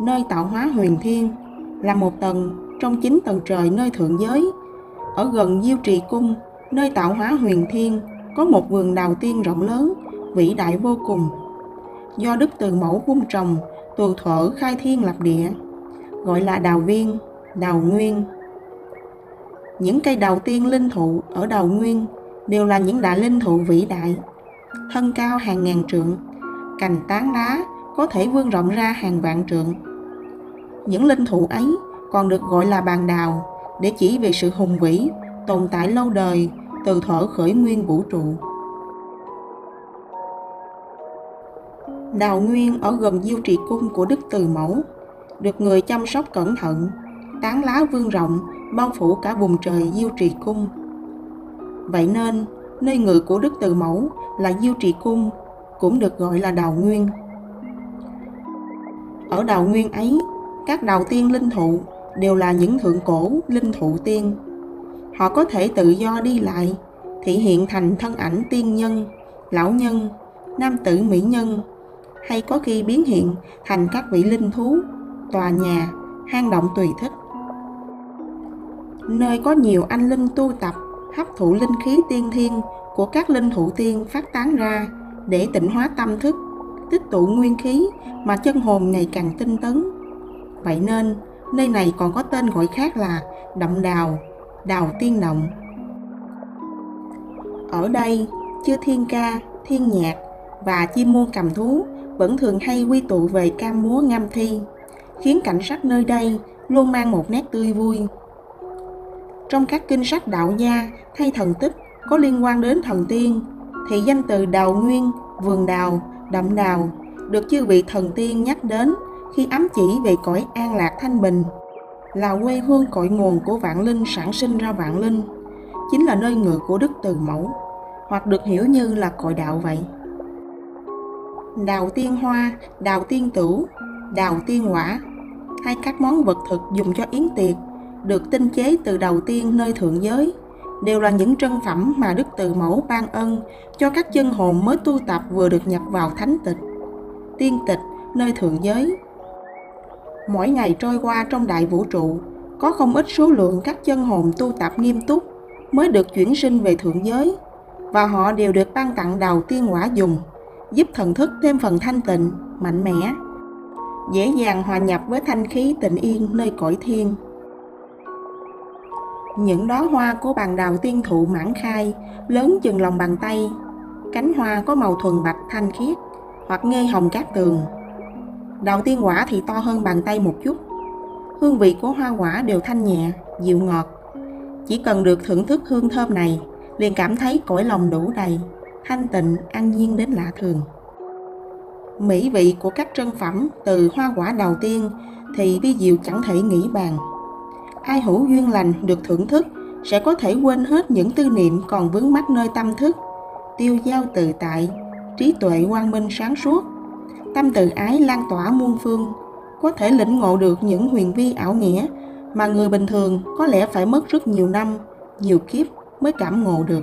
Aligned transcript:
nơi 0.00 0.24
tạo 0.28 0.46
hóa 0.46 0.66
huyền 0.66 0.98
thiên, 1.00 1.28
là 1.82 1.94
một 1.94 2.20
tầng 2.20 2.56
trong 2.80 3.00
chín 3.00 3.18
tầng 3.24 3.40
trời 3.44 3.70
nơi 3.70 3.90
thượng 3.90 4.20
giới. 4.20 4.50
Ở 5.16 5.30
gần 5.32 5.62
Diêu 5.62 5.76
Trì 5.82 6.02
Cung, 6.08 6.34
nơi 6.70 6.90
tạo 6.90 7.14
hóa 7.14 7.28
huyền 7.28 7.66
thiên, 7.70 8.00
có 8.36 8.44
một 8.44 8.70
vườn 8.70 8.94
đào 8.94 9.14
tiên 9.14 9.42
rộng 9.42 9.62
lớn, 9.62 9.92
vĩ 10.34 10.54
đại 10.54 10.76
vô 10.76 10.98
cùng. 11.06 11.28
Do 12.16 12.36
Đức 12.36 12.50
Từ 12.58 12.74
Mẫu 12.74 13.02
vun 13.06 13.20
trồng, 13.28 13.56
từ 13.96 14.14
thuở 14.16 14.50
khai 14.50 14.76
thiên 14.82 15.04
lập 15.04 15.20
địa, 15.20 15.50
gọi 16.24 16.40
là 16.40 16.58
đào 16.58 16.80
viên, 16.80 17.18
đào 17.54 17.82
nguyên. 17.90 18.24
Những 19.78 20.00
cây 20.00 20.16
đào 20.16 20.38
tiên 20.38 20.66
linh 20.66 20.90
thụ 20.90 21.20
ở 21.34 21.46
đào 21.46 21.66
nguyên 21.66 22.06
đều 22.46 22.66
là 22.66 22.78
những 22.78 23.00
đại 23.00 23.18
linh 23.18 23.40
thụ 23.40 23.58
vĩ 23.68 23.86
đại, 23.88 24.16
thân 24.92 25.12
cao 25.12 25.38
hàng 25.38 25.64
ngàn 25.64 25.82
trượng, 25.88 26.16
cành 26.78 26.96
tán 27.08 27.32
lá 27.32 27.58
có 27.96 28.06
thể 28.06 28.28
vươn 28.28 28.50
rộng 28.50 28.68
ra 28.68 28.92
hàng 28.92 29.20
vạn 29.20 29.44
trượng. 29.46 29.74
Những 30.86 31.04
linh 31.04 31.24
thụ 31.26 31.46
ấy 31.50 31.66
còn 32.12 32.28
được 32.28 32.42
gọi 32.42 32.66
là 32.66 32.80
bàn 32.80 33.06
đào 33.06 33.46
để 33.80 33.92
chỉ 33.98 34.18
về 34.18 34.32
sự 34.32 34.50
hùng 34.50 34.78
vĩ, 34.80 35.10
tồn 35.46 35.68
tại 35.70 35.88
lâu 35.88 36.10
đời 36.10 36.50
từ 36.84 37.00
thở 37.06 37.26
khởi 37.26 37.52
nguyên 37.52 37.86
vũ 37.86 38.02
trụ. 38.10 38.22
Đào 42.12 42.40
Nguyên 42.40 42.80
ở 42.80 42.96
gần 43.00 43.22
diêu 43.22 43.40
trì 43.44 43.58
cung 43.68 43.88
của 43.88 44.04
Đức 44.04 44.20
Từ 44.30 44.48
Mẫu, 44.48 44.76
được 45.40 45.60
người 45.60 45.80
chăm 45.80 46.06
sóc 46.06 46.24
cẩn 46.32 46.56
thận, 46.56 46.88
tán 47.42 47.64
lá 47.64 47.82
vươn 47.92 48.08
rộng, 48.08 48.38
bao 48.72 48.90
phủ 48.98 49.14
cả 49.14 49.34
vùng 49.34 49.56
trời 49.58 49.90
diêu 49.94 50.08
trì 50.16 50.34
cung. 50.44 50.68
Vậy 51.86 52.10
nên, 52.14 52.44
nơi 52.80 52.98
ngự 52.98 53.20
của 53.20 53.38
Đức 53.38 53.52
Từ 53.60 53.74
Mẫu 53.74 54.08
là 54.40 54.52
diêu 54.60 54.74
trì 54.74 54.94
cung, 55.02 55.30
cũng 55.80 55.98
được 55.98 56.18
gọi 56.18 56.38
là 56.38 56.50
Đào 56.50 56.72
Nguyên. 56.72 57.08
Ở 59.36 59.44
đầu 59.44 59.64
Nguyên 59.64 59.92
ấy, 59.92 60.18
các 60.66 60.82
đầu 60.82 61.04
tiên 61.08 61.32
linh 61.32 61.50
thụ 61.50 61.80
đều 62.18 62.34
là 62.34 62.52
những 62.52 62.78
thượng 62.78 63.00
cổ 63.04 63.30
linh 63.48 63.72
thụ 63.72 63.96
tiên. 64.04 64.36
Họ 65.18 65.28
có 65.28 65.44
thể 65.44 65.68
tự 65.68 65.88
do 65.88 66.20
đi 66.20 66.40
lại, 66.40 66.76
thể 67.24 67.32
hiện 67.32 67.66
thành 67.66 67.96
thân 67.98 68.14
ảnh 68.14 68.42
tiên 68.50 68.74
nhân, 68.74 69.06
lão 69.50 69.70
nhân, 69.70 70.08
nam 70.58 70.76
tử 70.84 71.02
mỹ 71.02 71.20
nhân, 71.20 71.60
hay 72.28 72.42
có 72.42 72.58
khi 72.58 72.82
biến 72.82 73.04
hiện 73.04 73.34
thành 73.64 73.88
các 73.92 74.04
vị 74.10 74.24
linh 74.24 74.50
thú, 74.50 74.78
tòa 75.32 75.50
nhà, 75.50 75.90
hang 76.28 76.50
động 76.50 76.68
tùy 76.76 76.88
thích. 77.00 77.12
Nơi 79.08 79.40
có 79.44 79.52
nhiều 79.52 79.86
anh 79.88 80.08
linh 80.08 80.28
tu 80.36 80.52
tập, 80.60 80.74
hấp 81.16 81.26
thụ 81.36 81.54
linh 81.54 81.80
khí 81.84 82.00
tiên 82.08 82.30
thiên 82.32 82.60
của 82.94 83.06
các 83.06 83.30
linh 83.30 83.50
thụ 83.50 83.70
tiên 83.70 84.04
phát 84.08 84.32
tán 84.32 84.56
ra 84.56 84.86
để 85.26 85.48
tịnh 85.52 85.70
hóa 85.70 85.88
tâm 85.96 86.18
thức, 86.20 86.36
tích 86.90 87.02
tụ 87.10 87.26
nguyên 87.26 87.58
khí 87.58 87.86
mà 88.24 88.36
chân 88.36 88.60
hồn 88.60 88.90
ngày 88.90 89.08
càng 89.12 89.30
tinh 89.38 89.56
tấn. 89.56 89.84
Vậy 90.62 90.80
nên, 90.80 91.14
nơi 91.54 91.68
này 91.68 91.92
còn 91.98 92.12
có 92.12 92.22
tên 92.22 92.50
gọi 92.50 92.66
khác 92.66 92.96
là 92.96 93.22
Động 93.56 93.82
Đào, 93.82 94.18
Đào 94.64 94.90
Tiên 95.00 95.20
Động. 95.20 95.48
Ở 97.70 97.88
đây, 97.88 98.26
chư 98.66 98.76
thiên 98.82 99.06
ca, 99.08 99.40
thiên 99.64 99.88
nhạc 99.88 100.16
và 100.64 100.86
chim 100.86 101.12
muôn 101.12 101.30
cầm 101.32 101.54
thú 101.54 101.86
vẫn 102.16 102.36
thường 102.36 102.58
hay 102.62 102.84
quy 102.84 103.00
tụ 103.00 103.26
về 103.26 103.52
ca 103.58 103.72
múa 103.72 104.00
ngâm 104.00 104.22
thi, 104.30 104.60
khiến 105.20 105.40
cảnh 105.44 105.58
sắc 105.62 105.84
nơi 105.84 106.04
đây 106.04 106.38
luôn 106.68 106.92
mang 106.92 107.10
một 107.10 107.30
nét 107.30 107.42
tươi 107.50 107.72
vui. 107.72 108.00
Trong 109.48 109.66
các 109.66 109.88
kinh 109.88 110.04
sách 110.04 110.28
đạo 110.28 110.54
gia 110.58 110.90
thay 111.16 111.30
thần 111.30 111.54
tích 111.60 111.76
có 112.08 112.16
liên 112.16 112.44
quan 112.44 112.60
đến 112.60 112.82
thần 112.82 113.04
tiên, 113.08 113.40
thì 113.90 114.00
danh 114.00 114.22
từ 114.22 114.46
đào 114.46 114.74
nguyên, 114.74 115.10
vườn 115.42 115.66
đào, 115.66 116.00
động 116.32 116.54
đào 116.54 116.88
được 117.30 117.44
chư 117.50 117.64
vị 117.64 117.84
thần 117.86 118.10
tiên 118.14 118.44
nhắc 118.44 118.64
đến 118.64 118.94
khi 119.36 119.46
ám 119.50 119.68
chỉ 119.74 119.98
về 120.04 120.14
cõi 120.24 120.46
an 120.54 120.76
lạc 120.76 120.96
thanh 121.00 121.20
bình, 121.20 121.44
là 122.14 122.36
quê 122.42 122.58
hương 122.58 122.86
cội 122.90 123.08
nguồn 123.08 123.40
của 123.40 123.58
vạn 123.58 123.80
linh 123.80 124.04
sản 124.06 124.32
sinh 124.32 124.58
ra 124.58 124.72
vạn 124.72 124.98
linh, 124.98 125.22
chính 125.90 126.06
là 126.06 126.14
nơi 126.14 126.34
ngự 126.34 126.58
của 126.66 126.78
Đức 126.78 126.90
Từ 127.02 127.16
Mẫu, 127.20 127.50
hoặc 128.08 128.26
được 128.26 128.44
hiểu 128.44 128.66
như 128.66 128.94
là 128.94 129.08
cội 129.08 129.34
đạo 129.34 129.60
vậy. 129.62 129.78
Đào 131.66 131.90
tiên 131.90 132.16
hoa, 132.16 132.52
đào 132.80 133.04
tiên 133.08 133.30
tửu, 133.30 133.66
đào 134.14 134.36
tiên 134.46 134.72
quả 134.72 135.00
hay 135.64 135.76
các 135.82 136.00
món 136.00 136.24
vật 136.24 136.38
thực 136.50 136.60
dùng 136.74 136.94
cho 136.94 137.04
yến 137.10 137.28
tiệc 137.36 137.56
được 138.04 138.30
tinh 138.30 138.48
chế 138.48 138.76
từ 138.84 138.96
đầu 138.96 139.20
tiên 139.20 139.56
nơi 139.56 139.72
thượng 139.72 140.02
giới 140.02 140.32
đều 140.84 141.00
là 141.00 141.10
những 141.10 141.36
trân 141.36 141.52
phẩm 141.64 141.94
mà 141.96 142.14
Đức 142.14 142.26
Từ 142.36 142.54
Mẫu 142.54 142.84
ban 142.88 143.06
ân 143.12 143.40
cho 143.78 143.90
các 143.90 144.12
chân 144.12 144.30
hồn 144.30 144.64
mới 144.64 144.76
tu 144.76 144.98
tập 145.06 145.22
vừa 145.30 145.48
được 145.48 145.66
nhập 145.66 145.82
vào 145.90 146.10
thánh 146.16 146.36
tịch, 146.44 146.56
tiên 147.38 147.58
tịch 147.66 147.78
nơi 148.14 148.32
thượng 148.32 148.64
giới. 148.64 148.96
Mỗi 150.28 150.48
ngày 150.48 150.76
trôi 150.78 150.98
qua 150.98 151.26
trong 151.30 151.46
đại 151.46 151.66
vũ 151.66 151.84
trụ, 151.84 152.18
có 152.58 152.72
không 152.72 152.96
ít 152.96 153.06
số 153.08 153.30
lượng 153.30 153.60
các 153.64 153.84
chân 153.84 154.04
hồn 154.04 154.30
tu 154.38 154.52
tập 154.52 154.78
nghiêm 154.78 155.00
túc 155.06 155.24
mới 155.72 155.88
được 155.88 156.14
chuyển 156.14 156.34
sinh 156.34 156.58
về 156.58 156.76
thượng 156.76 157.06
giới 157.06 157.36
và 157.92 158.06
họ 158.06 158.32
đều 158.32 158.52
được 158.52 158.74
ban 158.74 158.94
tặng 158.94 159.18
đầu 159.18 159.42
tiên 159.42 159.72
quả 159.72 159.88
dùng 159.94 160.18
giúp 160.72 160.88
thần 160.94 161.14
thức 161.14 161.30
thêm 161.42 161.58
phần 161.58 161.78
thanh 161.78 162.00
tịnh, 162.00 162.30
mạnh 162.60 162.84
mẽ, 162.84 163.14
dễ 164.12 164.32
dàng 164.36 164.62
hòa 164.62 164.78
nhập 164.78 165.02
với 165.08 165.20
thanh 165.20 165.46
khí 165.46 165.74
tịnh 165.80 165.96
yên 165.96 166.28
nơi 166.32 166.52
cõi 166.58 166.76
thiên. 166.80 167.14
Những 169.36 169.66
đóa 169.66 169.78
hoa 169.78 170.14
của 170.14 170.32
bàn 170.32 170.56
đào 170.56 170.76
tiên 170.76 171.02
thụ 171.02 171.26
mãn 171.26 171.54
khai, 171.54 171.94
lớn 172.28 172.58
chừng 172.62 172.80
lòng 172.80 172.98
bàn 172.98 173.16
tay, 173.16 173.50
cánh 174.12 174.32
hoa 174.34 174.62
có 174.66 174.74
màu 174.74 174.96
thuần 175.02 175.22
bạch 175.22 175.36
thanh 175.50 175.72
khiết, 175.72 175.96
hoặc 176.46 176.64
ngây 176.64 176.86
hồng 176.86 177.10
cát 177.10 177.34
tường. 177.34 177.60
Đào 178.62 178.82
tiên 178.82 179.06
quả 179.06 179.26
thì 179.28 179.42
to 179.46 179.54
hơn 179.54 179.82
bàn 179.84 180.02
tay 180.02 180.20
một 180.20 180.34
chút. 180.44 180.56
Hương 181.40 181.58
vị 181.58 181.76
của 181.80 181.90
hoa 181.90 182.14
quả 182.18 182.42
đều 182.42 182.60
thanh 182.60 182.84
nhẹ, 182.84 183.10
dịu 183.40 183.58
ngọt. 183.58 183.86
Chỉ 184.66 184.78
cần 184.78 185.04
được 185.04 185.24
thưởng 185.24 185.46
thức 185.46 185.62
hương 185.68 185.88
thơm 185.88 186.14
này, 186.14 186.40
liền 186.78 186.94
cảm 186.94 187.16
thấy 187.16 187.40
cõi 187.46 187.64
lòng 187.64 187.90
đủ 187.90 188.12
đầy 188.16 188.40
thanh 188.84 189.08
tịnh, 189.08 189.36
an 189.52 189.70
nhiên 189.70 189.96
đến 189.96 190.10
lạ 190.10 190.30
thường. 190.38 190.60
Mỹ 191.98 192.30
vị 192.30 192.56
của 192.60 192.70
các 192.70 192.88
trân 192.94 193.10
phẩm 193.10 193.48
từ 193.64 193.88
hoa 193.94 194.12
quả 194.16 194.32
đầu 194.32 194.54
tiên 194.60 194.90
thì 195.36 195.58
vi 195.62 195.76
diệu 195.78 195.96
chẳng 196.04 196.22
thể 196.22 196.42
nghĩ 196.42 196.68
bàn. 196.72 196.96
Ai 197.86 198.00
hữu 198.00 198.26
duyên 198.28 198.50
lành 198.50 198.72
được 198.82 198.98
thưởng 199.04 199.26
thức 199.26 199.46
sẽ 199.84 200.00
có 200.00 200.14
thể 200.14 200.34
quên 200.34 200.64
hết 200.64 200.90
những 200.90 201.10
tư 201.10 201.28
niệm 201.28 201.62
còn 201.68 201.90
vướng 201.90 202.12
mắc 202.12 202.30
nơi 202.30 202.48
tâm 202.54 202.74
thức, 202.76 202.96
tiêu 203.58 203.78
giao 203.84 204.04
tự 204.14 204.32
tại, 204.40 204.68
trí 205.18 205.34
tuệ 205.40 205.66
quang 205.68 205.90
minh 205.90 206.08
sáng 206.10 206.36
suốt, 206.36 206.64
tâm 207.34 207.50
từ 207.50 207.68
ái 207.68 208.00
lan 208.00 208.22
tỏa 208.30 208.50
muôn 208.50 208.78
phương, 208.82 209.12
có 209.62 209.70
thể 209.70 209.90
lĩnh 209.90 210.18
ngộ 210.18 210.36
được 210.36 210.62
những 210.62 210.88
huyền 210.88 211.12
vi 211.12 211.32
ảo 211.32 211.54
nghĩa 211.54 211.86
mà 212.34 212.46
người 212.46 212.68
bình 212.68 212.86
thường 212.86 213.22
có 213.38 213.46
lẽ 213.46 213.66
phải 213.66 213.86
mất 213.86 214.08
rất 214.08 214.28
nhiều 214.28 214.48
năm, 214.48 214.68
nhiều 215.20 215.38
kiếp 215.38 215.66
mới 216.00 216.12
cảm 216.12 216.44
ngộ 216.44 216.62
được. 216.62 216.82